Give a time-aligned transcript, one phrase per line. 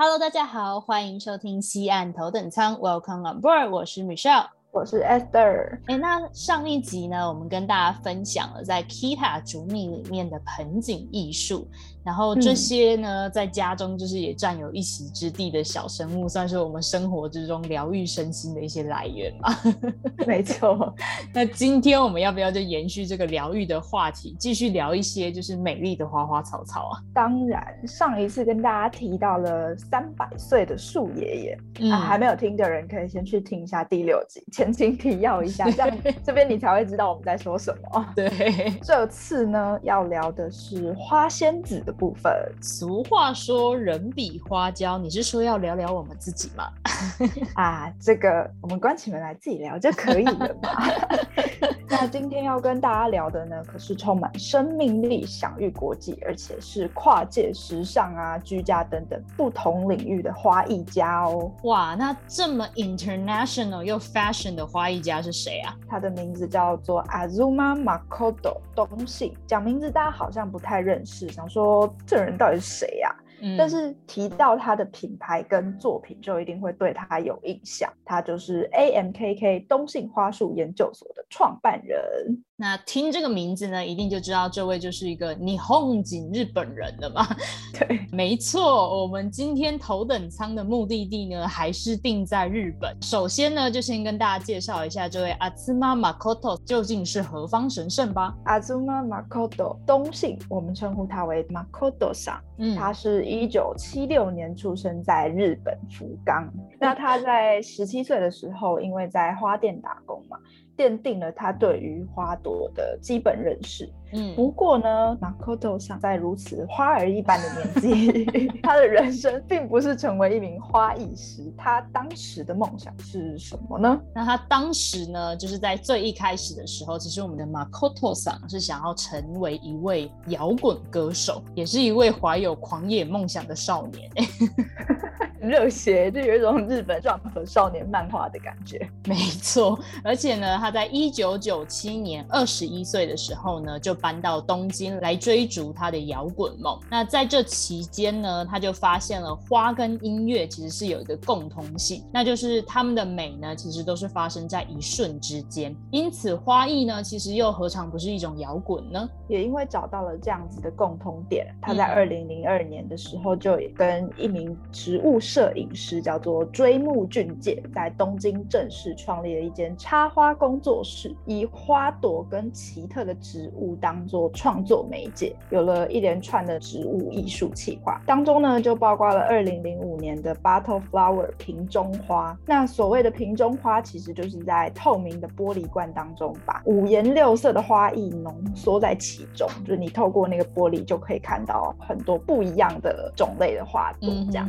[0.00, 4.46] Hello，大家好，欢迎收听西岸头等舱，Welcome on board，我是 Michelle。
[4.70, 5.78] 我是 Esther。
[5.86, 11.66] 哎，那上一集呢，我们跟大家分享了在 Kita 主米里面的盆景艺术，
[12.04, 19.58] 然后这些呢，在家中就是也占有一席之地的小生物，算是我们生活之中疗愈身心的一些来源吧。
[20.26, 20.94] 没错。
[21.32, 27.00] 那今天我们要不要就延续这个疗愈的话题，继续聊一些就是美丽的花花草草啊？
[27.14, 34.44] 当然，上一次跟大家提到了三百岁的树爷爷，啊，还没有听的人可以先去听一下第六集。
[34.58, 38.06] 前情提要一下， 这样这边你才会知道我们在说什么。
[38.16, 42.32] 对，这次呢要聊的是花仙子的部分。
[42.60, 46.72] 俗话说人比花娇，你是说要聊聊我们自己吗？
[47.54, 50.70] 啊，这个我们关起门来自己聊就可以了嘛。
[51.88, 61.50] 那今天要跟大家聊的呢，可是充满生命力、享誉国际，而且是跨界时尚啊、居家等等不同领域的花艺家哦。
[61.62, 64.47] 哇，那这么 international 又 fashion。
[64.54, 65.74] 的花艺家是谁啊？
[65.88, 69.36] 他的名字叫做 Azuma Makoto 东西。
[69.46, 73.14] 讲名字大家好像不太认识，想说这人到底是谁呀？
[73.56, 77.92] 但是提到他的品牌跟作品，就一定会对他有印象。
[78.04, 81.98] 他就是 AMKK 东信花束研究所的创办人。
[82.60, 87.24] 那听这个名字呢，一定就知道这位就是一个霓虹景日本人了嘛？
[87.78, 89.00] 对，没错。
[89.00, 92.96] 我们今天头等舱的目的地呢，还是定在日本。
[93.00, 98.34] 首先呢，就先跟大家介绍一下这位阿兹玛马 Makoto 究竟是何方神圣吧。
[98.46, 102.40] 阿兹玛马 Makoto 东信，我们称呼他为 Makoto 上。
[102.60, 106.50] 嗯，他是一九七六年出生在日本福冈。
[106.80, 110.38] 那他在十七岁的时候，因为在花店打工嘛。
[110.78, 113.92] 奠定了他对于花朵的基本认识。
[114.14, 118.24] 嗯，不过呢，Makoto 上在如此花儿一般的年纪，
[118.62, 121.52] 他的人生并不是成为一名花艺师。
[121.58, 124.00] 他当时的梦想是什么呢？
[124.14, 134.10] 那他当时呢，就是在最一开始的时候，其实我们的 Makoto 上是想要成为一位摇滚歌手，也是一位怀有狂野梦想的少年。
[135.40, 138.88] 热血，就有一种日本 Jump 少年漫画的感觉。
[139.06, 146.78] 没错，而且呢，他在一九九七年二十一岁的时候呢，就搬到东京来追逐他的摇滚梦。
[146.90, 155.74] 那在这期间呢，他就发现了花跟音乐其实是有一个共通性，那就是他们的美呢，其实都是发生在一瞬之间。
[155.90, 159.08] 因此，花艺呢，其实又何尝不是一种摇滚呢？
[159.28, 165.20] 也因为找到了这样子的共通点，他在二零零二年的时候就跟一名植物。
[165.28, 182.34] 摄影师叫做追木俊介，在东京正式创立了一间插花工作室，以花朵跟奇特的植物当做创作媒介，有了一连串的植物艺术企划，当中呢就包括了二零零五年的 Bottle Flower 瓶中花。
[182.46, 194.48] 那所谓的瓶中花，其实就是在透明的玻璃罐当中，把五颜六色的花艺浓缩在其中，就是你透过那个玻璃就可以看到很多不一样的种类的花朵，这样。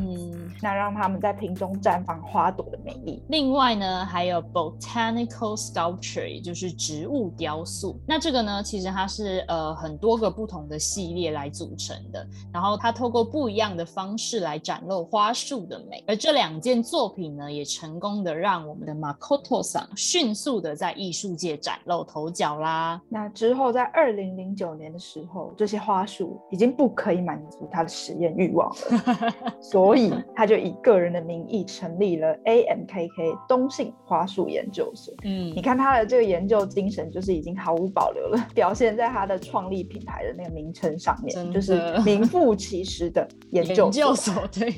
[0.69, 3.24] 那让他们在瓶中绽放花朵的美丽。
[3.30, 8.00] 另外呢，还有 botanical sculpture，也就是植物雕塑。
[8.06, 12.24] 那这个呢，其实它是呃很多个不同的系列来组成的。
[12.53, 16.03] 然后它透过不一样的方式来展露花束的美。
[16.06, 23.01] 而这两件作品呢，也成功的让我们的 Makoto 桑迅速的在艺术界崭露头角啦。
[23.10, 30.59] 那之后在二零零九年的时候，这些花束已经不可以满足他的实验欲望了， 所以他就。
[30.60, 35.12] 以个人的名义成立了 AMKK 东信花束研究所。
[35.24, 44.34] 嗯，你看他的这个研究精神，就是已经毫无保留了， 表现在他的创立品牌的那个名称上面，就是名副其实的研究所。
[44.48, 44.72] 对，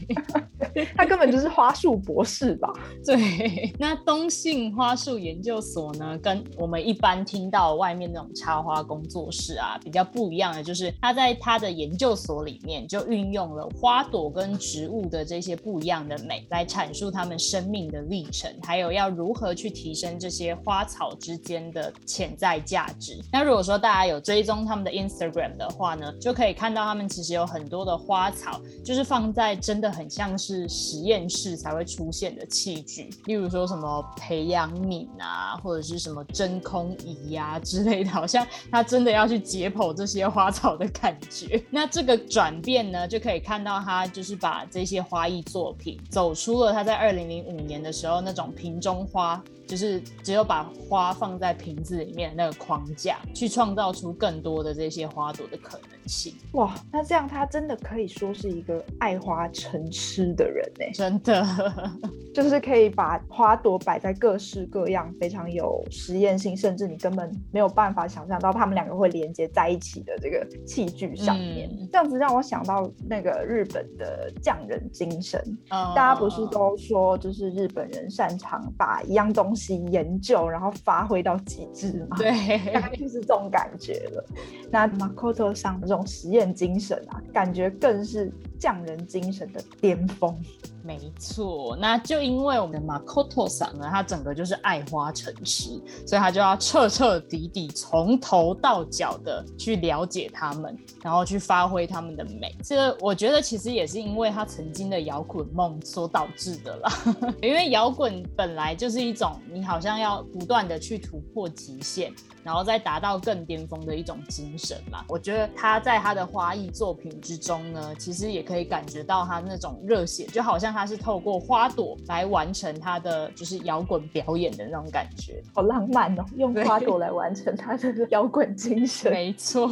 [0.96, 2.72] 他根本就是花束博士吧？
[3.06, 3.72] 对。
[3.78, 15.52] 那东信花束研究所呢，跟我们一般听到外面那种插花工作室啊比较不一样的，就是他在他的研究所里面就运用了花朵跟植物的这些。
[15.52, 23.18] 些不一样的美，来阐述他们生命的历程，还有要如何去提升这些花草之间的潜在价值。
[23.32, 41.64] 那如果说大家有追踪他们的 Instagram 的话呢，就可以看到他们其实有很多的花草，就是放在真的很像是实验室才会出现的器具，例如说什么培养皿啊，或者是什么真空仪呀之类的，好像他真的要去解剖这些花草的感觉。
[41.70, 49.40] 那这个转变呢，就可以看到他就是把这些花艺做作品走出了他在二零零五年的时候那种瓶中花。
[49.68, 56.36] 就是只有把花放在瓶子里面那个框架，去创造出更多的这些花朵的可能性。
[56.52, 60.86] 哇，那这样他真的可以说是一个爱花成痴的人呢？
[60.94, 61.44] 真的，
[62.36, 71.70] 就是可以把花朵摆在各式各样、非常有实验性，甚至你根本没有办法想象到他们两个会连接在一起的这个器具上面。
[71.92, 75.42] 这样子让我想到那个日本的匠人精神。
[75.70, 79.62] 大家不是都说，就是日本人擅长把一样东西。
[79.92, 82.18] 研究，然后发挥到极致吗？
[82.18, 82.30] 对，
[82.74, 84.26] 大概就是这种感觉了。
[84.72, 90.40] 那 Makoto 上这种实验精神啊，感觉更是匠人精神的巅峰。
[90.84, 102.56] 没错，那就因为我们的 Makoto 桑呢，他整个就是爱花成痴，所以他就要彻彻底底从头到脚的去了解他们，然后去发挥他们的美。
[102.64, 106.92] 这个我觉得其实也是因为他曾经的摇滚梦所导致的啦。
[107.44, 112.12] 因为摇滚本来就是一种你好像要不断的去突破极限，
[112.44, 115.06] 然后再达到更巅峰的一种精神嘛。
[115.08, 120.72] 我觉得他在他的花艺作品之中呢，其实也可以感觉到他那种热血，就好像。
[120.72, 126.24] 他是透过花朵来完成他的就是摇滚表演的那种感觉，好浪漫哦！
[126.38, 129.70] 用花朵来完成他的 摇滚精神，没错。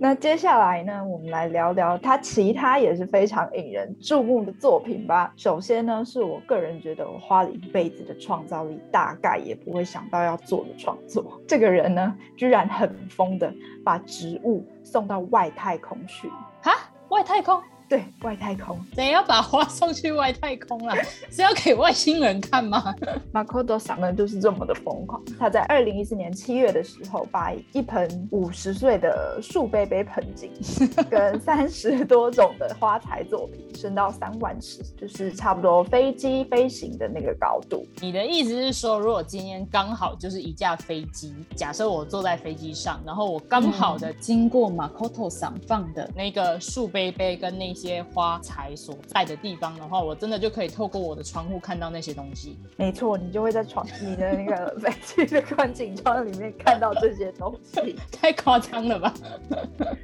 [0.00, 5.30] 那接下来呢，我们来聊聊他其他也是非常引人注目的作品吧。
[5.36, 11.38] 首先呢，是我个人觉得我花了一辈子的创造力，大概也不会想到要做的创作。
[11.46, 13.52] 这个人呢，居然很疯的
[13.84, 16.30] 把植物送到外太空去，
[16.62, 16.72] 哈，
[17.10, 17.60] 外太空。
[17.90, 20.94] 对外太空，谁要把花送去外太空啊？
[21.28, 22.94] 是要给外星人看吗？
[23.32, 25.20] 马可多想的就是这么的疯狂。
[25.36, 30.52] 他在二零一四年七月的时候，把一盆五十岁的树杯杯盆景，
[31.10, 37.84] 跟三十多种的花材作品，升到三万尺，就是差不多飞机飞行的那个高度。
[38.00, 47.74] 你的意思是说，如果今天刚好就是一架飞机，假设我坐在飞机上，然后我刚好的经过马可多想放的那个树杯杯跟那。
[47.80, 52.58] 些花材所在的地方的话，我真的就可以透过我的窗户看到那些东西。
[52.76, 57.96] 没错，你就会在窗你的那个飞机的观景窗里面看到这些东西。
[58.12, 59.14] 太夸张了吧！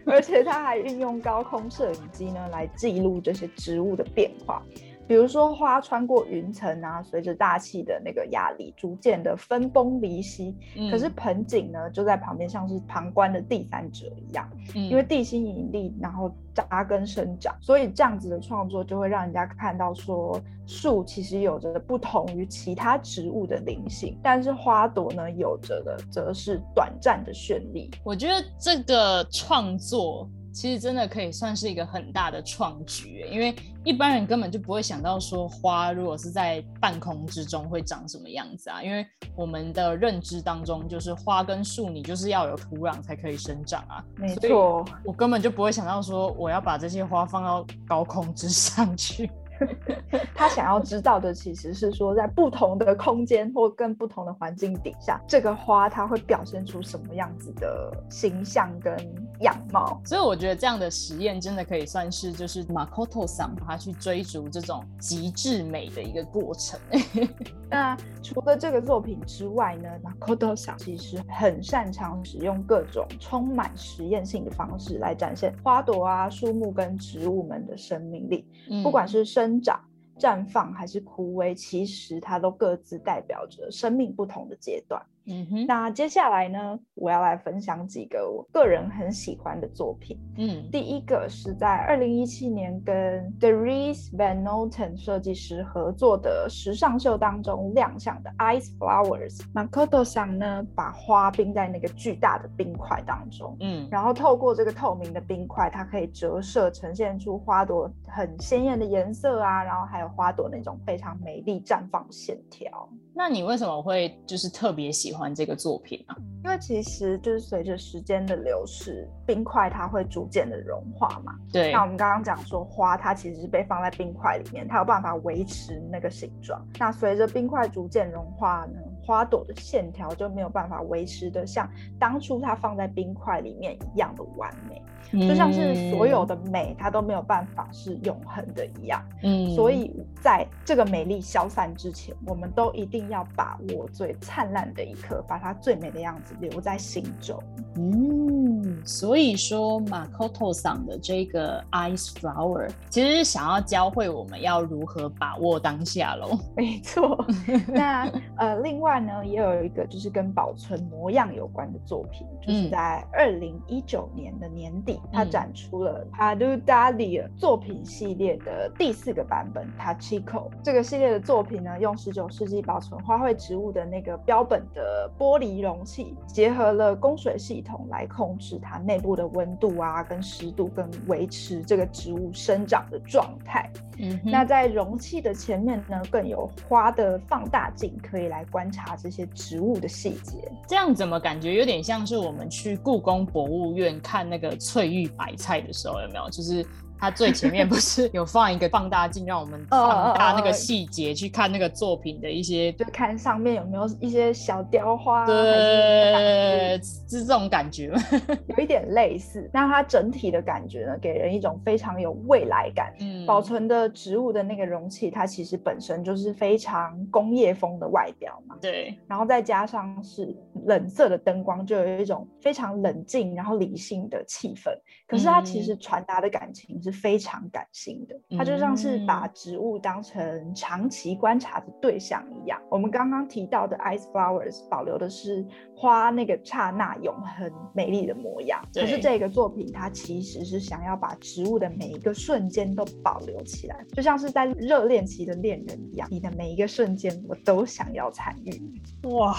[0.07, 4.63] 而且他还运用高空摄影机呢，来记录这些植物的变化。
[5.07, 10.55] 比如说花穿过云层啊，随着大气的那个压力逐渐的分崩离析。
[10.91, 27.91] 可是盆景呢，就在旁边像是旁观的第三者一样，因为地心引力，然后扎根生长，所以这样子的创作就会让人家看到说，树其实有着不同于其他植物的灵性，但是花朵呢，有着的则是短暂的绚丽。
[28.03, 30.29] 我觉得这个创作。
[30.57, 33.55] 其实真的可以算是一个很大的创举，因为
[33.85, 49.31] 一般人根本就不会想到说花如果是在半空之中会长什么样子啊，因为我们的认知当中就是花跟树你就是要有土壤才可以生长啊，没错，我根本就不会想到说我要把这些花放到高空之上去。
[50.35, 58.95] 他想要知道的其实是说，在不同的空间或跟不同的环境底下，这个花它会表现出什么样子的形象跟
[59.41, 60.01] 样貌。
[60.05, 66.79] 所以我觉得这样的实验真的可以算是就是马可多桑他去追逐这种极致美的一个过程。
[67.69, 78.47] 那除了这个作品之外呢，马可多桑其实很擅长使用各种充满实验性的方式来展现花朵啊、树木跟植物们的生命力，
[78.83, 79.46] 不管是生。
[79.47, 79.81] 生长、
[80.19, 85.01] 绽放还是枯萎，其实它都各自代表着生命不同的阶段。
[85.29, 90.19] 嗯哼，那接下来呢，我要来分享几个我个人很喜欢的作品。
[90.39, 99.41] 嗯，第一个是在二零一七年跟 Dries Van Noten 设计师合作的时尚秀当中亮相的 Ice Flowers。
[99.53, 112.89] Makoto 上呢，把花冰在那个巨大的冰块当中，嗯，然后透过这个透明的冰块，它可以折射，呈现出花朵很鲜艳的颜色啊，然后还有花朵那种非常美丽绽放线条。
[113.19, 115.35] 那你为什么会就是特别喜欢？
[115.35, 116.15] 这个作品啊？
[116.45, 121.35] 因为其实就是随着时间的流逝，冰块它会逐渐的融化嘛。
[121.51, 121.73] 对。
[121.73, 126.63] 那我们刚刚讲说花，它其实是被放在冰块里面，它有办法维持那个形状。
[126.79, 134.83] 那随着冰块逐渐融化呢，花朵的线条就没有办法维持的像当初它放在冰块里面一样的完美。
[135.13, 139.01] 就像是所有的美，它都没有办法是永恒的一样。
[139.23, 147.41] 嗯，所以在这个美丽消散之前，我们都一定要把握最灿烂的一刻，把它最美的样子留在心中。
[147.77, 156.37] 嗯，所以说马 t o 桑的这个 Ice Flower 其实是想要教会我们要如何把握当下喽。
[156.57, 157.25] 没错。
[157.73, 165.01] 那呃，另外呢，也有一个就是跟保存模样有关的作品，就是在二零一九年的年底。
[165.13, 170.51] 他展出了 Padu Dali 作品系列的第四个版本 Tachiko。
[170.63, 183.71] 这个系列的作品呢，用十九世纪保存花卉植物的那个标本的玻璃容器，结合了供水系统来控制它内部的温度啊、跟湿度，跟维持这个植物生长的状态。
[183.99, 190.53] 嗯，那在容器的前面呢，更有花的放大镜，可以来观察这些植物的细节。
[190.69, 196.29] 这样怎么感觉有点像是我们去故宫博物院看那个翠玉白菜的时候，有没有？
[196.29, 196.65] 就是。
[196.99, 208.01] 它最前面不是有放一个放大镜，让我们放大那个细节，去看那个作品的一些，就看上面有没有一些小雕花，对，是这种感觉吗？
[208.49, 209.49] 有一点类似。
[209.53, 212.95] 那它整体的感觉呢，给人一种非常有未来感。
[213.01, 218.57] 嗯，保存的植物的那个容器，它其实本身就是非常工业风的外表嘛。
[218.61, 218.99] 对。
[219.07, 220.35] 然后再加上是
[220.65, 224.71] 冷色的灯光，就有一种非常冷静然后理性的气氛。
[225.07, 226.81] 可是它其实传达的感情。
[226.87, 232.61] 是非常感性的，它就像是把植物当成长期观察的对象一样。
[232.71, 235.45] 我们刚刚提到的 Ice Flowers 保留的是
[235.77, 248.81] 花那个刹那永恒美丽的模样，可是这个作品它其实是想要把植物的每一个瞬间都保留起来，就像是在热恋期的恋人一样，你的每一个瞬间我都想要参与。
[249.09, 249.35] 哇，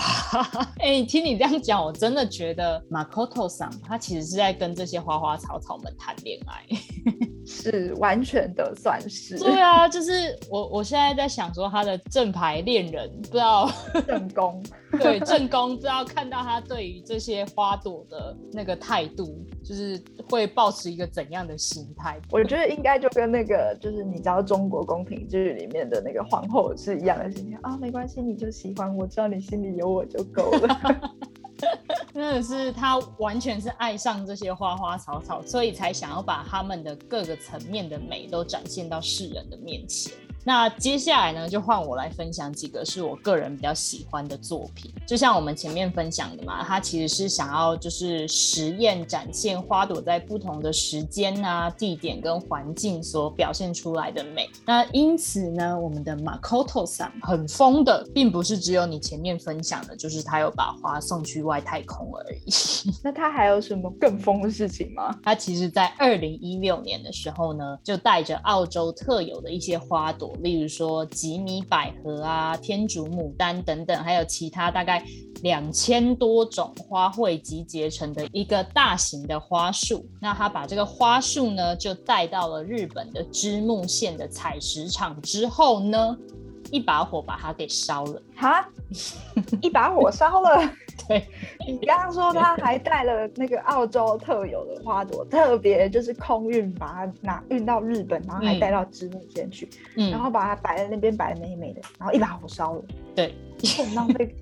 [0.79, 6.65] 哎，听你这样讲，我真的觉得 Makoto 桑他其实是在跟这些花花草草们谈恋爱。
[7.45, 13.69] 是完全的算是对啊，就是我我现在在想说他的正牌恋人不知道
[14.07, 14.61] 正宫
[14.99, 22.19] 对正宫不知道看到他对于这些花朵的那个态度，就是会保持一个怎样的心态？
[22.31, 31.11] 我觉得应该就跟那个就是你知道中国宫廷剧里面的那个皇后是一样的心情啊，没关系，你就喜欢我，知道你心里有我就够了。
[32.13, 40.13] 真的是他完全是爱上这些花花草草，所以才想要把他们的各个层面的美都展现到世人的面前。
[40.47, 44.89] 那接下来呢，就换我来分享几个是我个人比较喜欢的作品。
[45.05, 54.49] 就像我们前面分享的嘛，它其实是想要就是实验展现花朵在不同的时间啊、地点跟环境所表现出来的美。
[54.65, 62.49] 那因此呢，我们的 Makoto 桑很疯的，并不是只有你前面分享的，就是他有把花送去外太空而已。
[63.03, 65.13] 那他还有什么更疯的事情吗？
[65.21, 70.36] 他其实在二零一六年的时候呢，就带着澳洲特有的一些花朵。
[70.41, 75.03] 例如说吉米百合啊、天竺牡丹等等，还有其他大概
[75.41, 80.05] 两千多种花卉集结成的一个大型的花束。
[80.19, 86.17] 那他把这个花束呢，就带到了日本的织木县的采石场之后呢，
[86.71, 88.21] 一把火把它给烧了。
[88.35, 88.67] 哈，
[89.61, 90.69] 一把火烧了。
[91.07, 91.25] 对
[91.65, 102.81] 你刚刚说他还带了那个澳洲特有的花朵，特别就是空运把它拿运到日本，然后还带到织木间去，然后把它摆在那边摆的美美的，然后一把火烧了。
[103.15, 103.33] 对。
[103.77, 104.35] 很浪费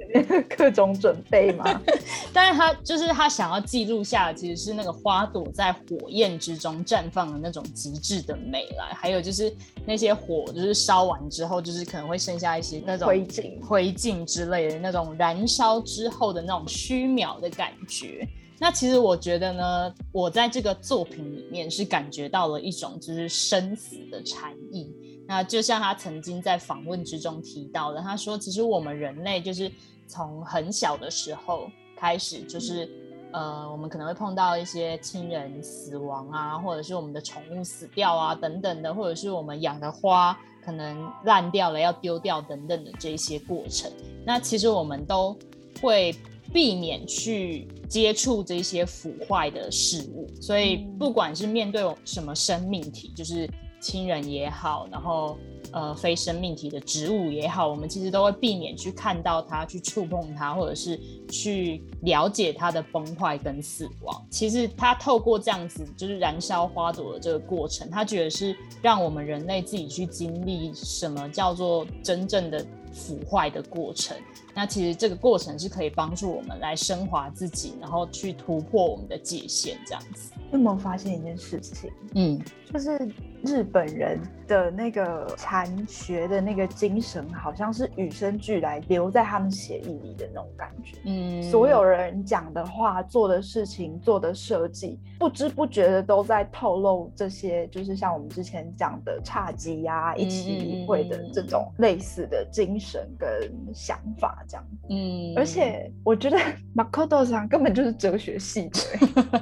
[0.58, 1.82] 各种准备嘛，
[2.34, 9.54] 但是他就是他想要记录下的其实是那个花朵在火焰之中绽放的那种极致的美来，还有就是
[9.86, 18.28] 那些火就是烧完之后，就是可能会剩下一些那种灰烬、灰烬之类的那种燃烧之后的那种虚渺的感觉。
[18.58, 24.90] 那其实我觉得呢，我在这个作品里面是感觉到了一种就是生死的禅意。
[25.28, 29.72] 那就像他曾经在访问之中提到的，他说，其实我们人类就是
[30.08, 31.68] 从很小的时候
[31.98, 32.88] 开始，就是
[33.34, 43.92] 呃，我们可能会碰到一些亲人死亡啊，或者是我们的宠物死掉啊等等的，或者是我们养的花可能烂掉了要丢掉等等的这些过程。
[44.24, 45.36] 那其实我们都
[45.82, 46.16] 会
[46.54, 53.50] 避免去接触这些腐坏的事物，所以不管是面对什么生命体，就是。
[53.86, 55.38] 亲人也好，然后
[55.72, 61.00] 呃非生命体的植物也好，我们其实都会避免去看到它、去触碰它，或者是
[61.30, 64.26] 去了解它的崩坏跟死亡。
[64.32, 74.18] 其实他透过这样子就是燃烧花朵的这个过程，他觉得是让我们人类自己去经历什么叫做真正的腐坏的过程。
[74.56, 80.32] 那其实这个过程是可以帮助我们来升华自己，然后去突破我们的界限，这样子。
[80.54, 81.92] 有没有发现一件事情？
[82.14, 83.12] 嗯，就是
[83.46, 90.98] 日本人的那个禅学的那个精神，好像是与生俱来，留在他们血液里的那种感觉。
[91.06, 103.30] 嗯，所有人讲的话、做的事情、做的设计，不知不觉的都在透露这些，就是像我们之前讲的侘寂呀、一起一会的这种类似的精神跟
[103.74, 104.66] 想法，这样。
[104.90, 106.38] 嗯，而且我觉得
[106.74, 109.42] 马可多桑根本就是哲学系的欸，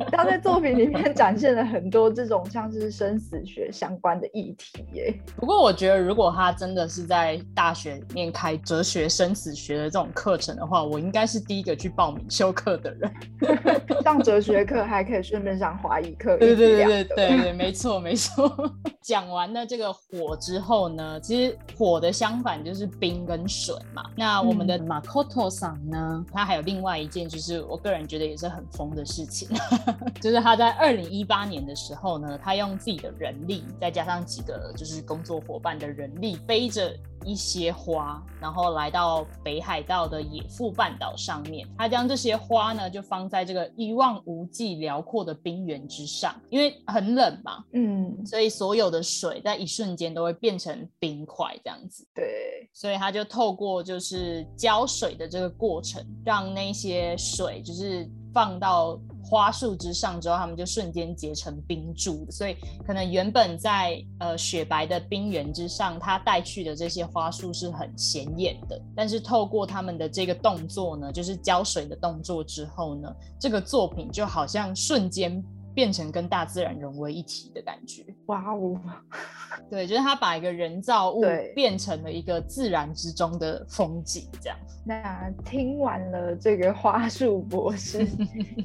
[0.12, 5.14] 他在作品里面展现了很多这种像是生死学相关的议题耶。
[5.36, 13.12] 不过我觉得，如果他真的是在大学里面开哲学、生死学的这种课程的话，我应该是第一个去报名修课的人。
[14.02, 18.50] 上哲学课还可以顺便上华语课，对对对对对对，没错没错。
[19.02, 24.02] 讲完了这个火之后呢，其实火的相反就是冰跟水嘛。
[24.16, 29.48] 那我们的马 a 托桑呢，他还有另外一件，就是我个人觉得也是很疯的事情，
[30.20, 36.94] 就是他在二零一八年的时候呢，他用自己的人力，再加上几个就是工作伙伴的人力，背着
[37.24, 41.66] 一些花，然后来到北海道的野富半岛上面。
[41.76, 52.06] 他将这些花呢，就放在这个一望无际、辽阔的冰原之上，因为很冷嘛，嗯，所以所有的水在一瞬间都会变成冰块这样子。
[52.14, 62.26] 对，所以他就透过就是浇水的这个过程，让那些水就是放到花束之上之后，他们就瞬间结成冰柱。
[62.30, 62.56] 所以
[62.86, 75.42] 可能原本在呃雪白的冰原之上，它带去的这些花束是很显眼的，但是透过他们的这个动作呢，就是浇水的动作之后呢，这个作品就好像瞬间
[75.78, 78.04] 变成跟大自然融为一体的感觉。
[78.26, 78.76] 哇哦，
[79.70, 84.58] 对，就是他把一个人造物对变成了一个自然之中的风景，这样。
[84.84, 88.04] 那听完了这个花束博士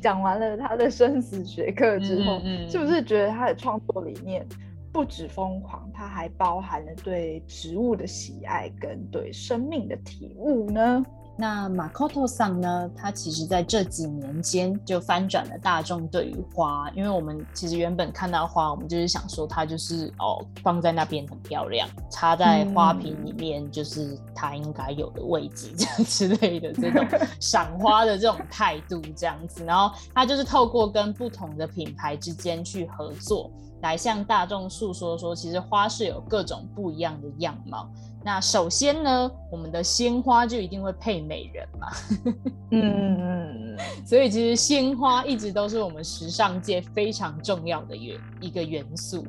[0.01, 4.43] 讲完了他的生死学课之后，嗯嗯嗯是不是觉得他的创作理念
[4.91, 11.05] 不止疯狂，它还包含了对植物的喜爱跟对生命的体悟呢？
[11.35, 12.89] 那马 a 托桑呢？
[12.95, 27.03] 他其实在这几年间就翻转了大众对于花，因为我们其实原本看到花，我们就是想说它就是哦放在那边很漂亮，插在花瓶里面就是它应该有的位置这样 之类的这种
[27.39, 37.89] 赏花的这种态度这样子，然后他就是透过跟不同的品牌之间去合作，来向大众诉说说，其实花是有各种不一样的样貌。
[38.25, 41.87] 那首先呢，我们的鲜花就一定会配美人嘛，
[42.71, 49.25] 嗯嗯， 所以其实鲜花一直都是我们时尚界非常重要的元一个元素。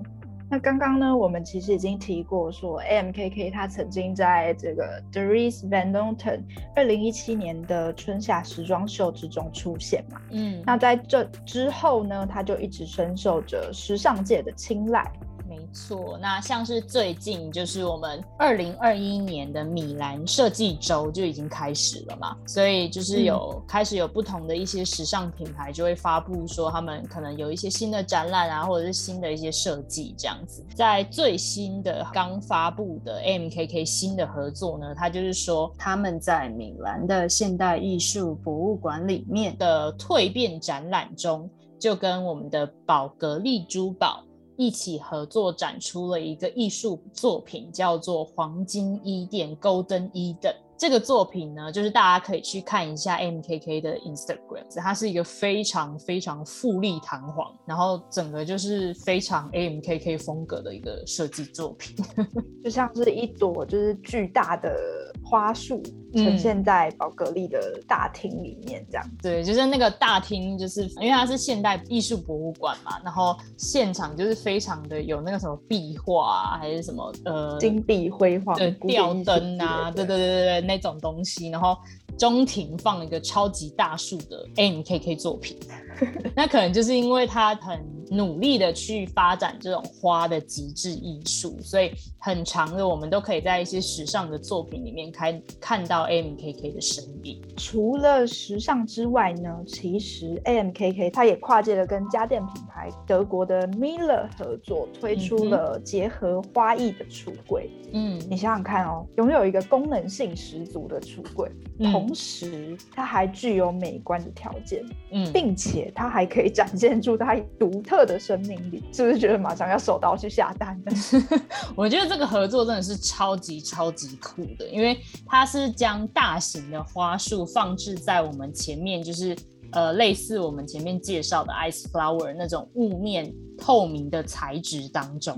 [0.51, 6.43] 那刚刚呢，我们其实已经提过说，AMKK 它曾经在这个 Dries Van Noten
[6.77, 10.21] 二零一七年的春夏时装秀之中出现嘛。
[10.31, 15.11] 嗯，那在这之后呢，它就一直深受着时尚界的青睐。
[15.55, 30.65] 没错，那像是最近就是我们二零二一年的米兰设计周就已经开始了嘛，所以就是有、开始有不同的一些时尚品牌就会发布说他们可能有一些新的展览啊，或者是新的一些设计这样子。
[30.75, 44.24] 在最新的刚发布的 MKK 新的合作呢，它就是说他们在米兰的现代艺术博物馆里面的蜕变展览中，就跟我们的宝格丽珠宝。
[44.57, 50.39] 一起合作展出了一个艺术作品，叫做《黄金伊甸 （Golden Eden）》。
[50.77, 61.97] 这个作品呢，就是大家可以去看一下 MKK 的 Instagram，它是一个非常非常富丽堂皇，然后整个就是非常 AMKK 风格的一个设计作品。
[62.63, 64.75] 就像是一朵就是巨大的
[65.23, 65.83] 花束
[66.15, 69.11] 呈现在宝格丽的大厅里面，这样。
[69.23, 81.79] 对，就是那个大厅，就是因为它是现代艺术博物馆嘛，然后现场就是非常的有那个什么壁画啊，还是什么呃金碧辉煌、呃古典艺术吊灯啊，对对对对对那种东西，然后
[82.19, 85.57] 中庭放了一个超级大树的 AMKK 作品。
[86.35, 97.41] 那可能就是因为他很努力的去发展这种花的极致艺术，所以很长的我们都可以在一些时尚的作品里面看看到 AMKK 的身影。
[97.57, 107.71] 除了时尚之外呢，其实 AMKK 它也跨界了跟家电品牌德国的 Miller 合作，推出了结合花艺的橱柜。
[107.93, 111.49] 嗯，你想想看哦，拥有一个功能性十足的橱柜，
[111.93, 120.93] 同时它还具有美观的条件，嗯，并且它还可以展现出它独特的生命力，是不是觉得马上要手刀去下单呢？
[121.77, 129.37] 我觉得这个合作真的是超级超级酷的，因为它是将大型的花束放置在我们前面，就是。
[129.75, 135.37] 呃，类似我们前面介绍的 ice flower 那种雾面透明的材质当中，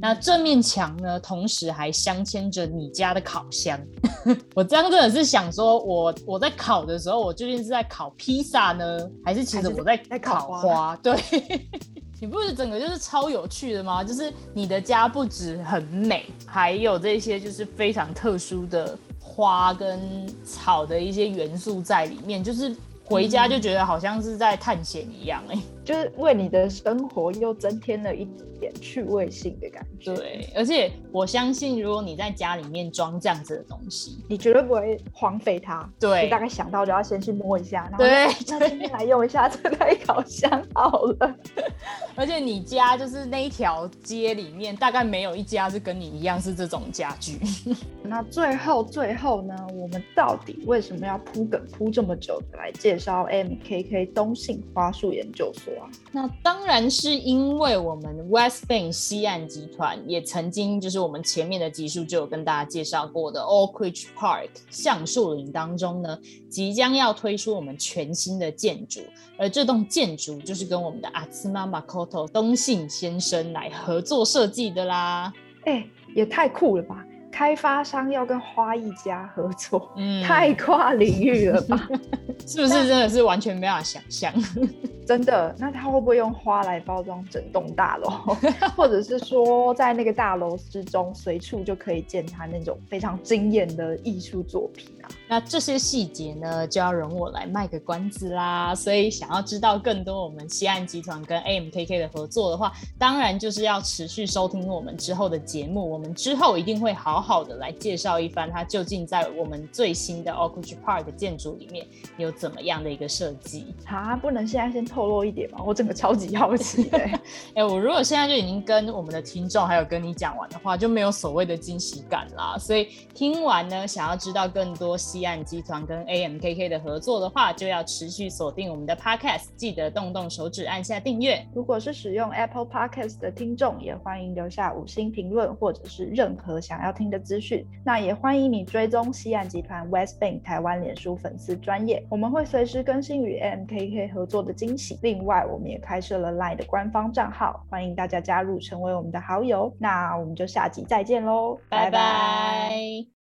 [0.00, 3.78] 那这面墙呢，同时还镶嵌着你家的烤箱。
[4.54, 10.96] 我这样真的是想说，我我在烤的时候，我究竟是在烤披萨呢，还是其实我在烤花？
[11.02, 11.18] 对，
[12.20, 14.04] 你不是整个就是超有趣的吗？
[14.04, 20.00] 就是你的家不止很美，还有这些就是非常特殊的花跟
[20.44, 22.76] 草的一些元素在里面，就是。
[23.12, 28.24] 回家就觉得好像是在探险一样，哎，就是为你的生活又增添了一
[28.60, 30.14] 点趣味性的感觉。
[30.14, 35.88] 对，而且我相信，如果你在家里面装这样子的东西，你绝对不会荒废它。
[35.98, 41.36] 对，大概想到就要先去摸一下，然后对，那今天来用一下这台烤箱好了。
[42.14, 47.38] 而且你家就是那一条街里面，大概没有一家是跟你一样是这种家具。
[48.04, 55.88] 那最后最后呢，我们到底为什么要铺梗铺这么久来介绍 MKK 东信花束研究所啊？
[56.12, 69.00] 那当然是因为我们 West Bank 西岸集团也曾经就是我们前面的集数就有跟大家介绍过的 Oak Ridge Park 橡树林当中呢，即将要推出我们全新的建筑，
[69.38, 75.32] 而这栋建筑就是跟我们的阿兹玛马 Koto 东信先生来合作设计的啦。
[75.64, 77.04] 哎，也太酷了吧！
[77.30, 81.88] 开发商要跟花艺家合作，嗯，太跨领域了吧？
[82.46, 84.30] 是不是真的是完全没法想象？
[85.06, 85.54] 真的？
[85.58, 88.08] 那他会不会用花来包装整栋大楼，
[88.76, 95.08] 或者是说在那个大楼之中随处就可以见他那种非常惊艳的艺术作品啊？
[95.28, 98.74] 那这些细节呢，就要容我来卖个关子啦。
[98.74, 105.90] 所以想要知道更多我们西岸集团跟 AMKK 的合作的话，当然就是要持续收听我们之后的节目。
[105.90, 111.86] 我们之后一定会好好的来介绍一番，它究竟在我们最新的 Oakridge Park 建筑里面
[112.16, 114.16] 有怎么样的一个设计啊？
[114.16, 115.60] 不能现在先透露一点吗？
[115.66, 116.98] 我整个超级好奇 的。
[117.54, 122.58] 哎，我如果现在就已经跟我们的听众还有跟你讲完的话，就没有所谓的惊喜感啦。
[122.58, 125.22] 所以听完呢，想要知道更多西。
[125.22, 131.46] 岸集团跟 AMKK 的合作的话，就要持续锁定我们的 Podcast，记得动动手指按下订阅。
[131.54, 137.64] 如果是使用 Apple Podcast 的听众，也欢迎留下五星评论，或者是任何想要听的资讯。
[137.84, 144.81] 那也欢迎你追踪西岸集团 West Bank 台湾脸书粉丝专业，我们会随时更新与 AMKK 合作的惊喜。
[145.02, 149.74] 另外，我们也开设了 Line 的官方账号，欢迎大家加入成为我们的好友。
[149.78, 153.21] 那我们就下集再见喽，拜拜。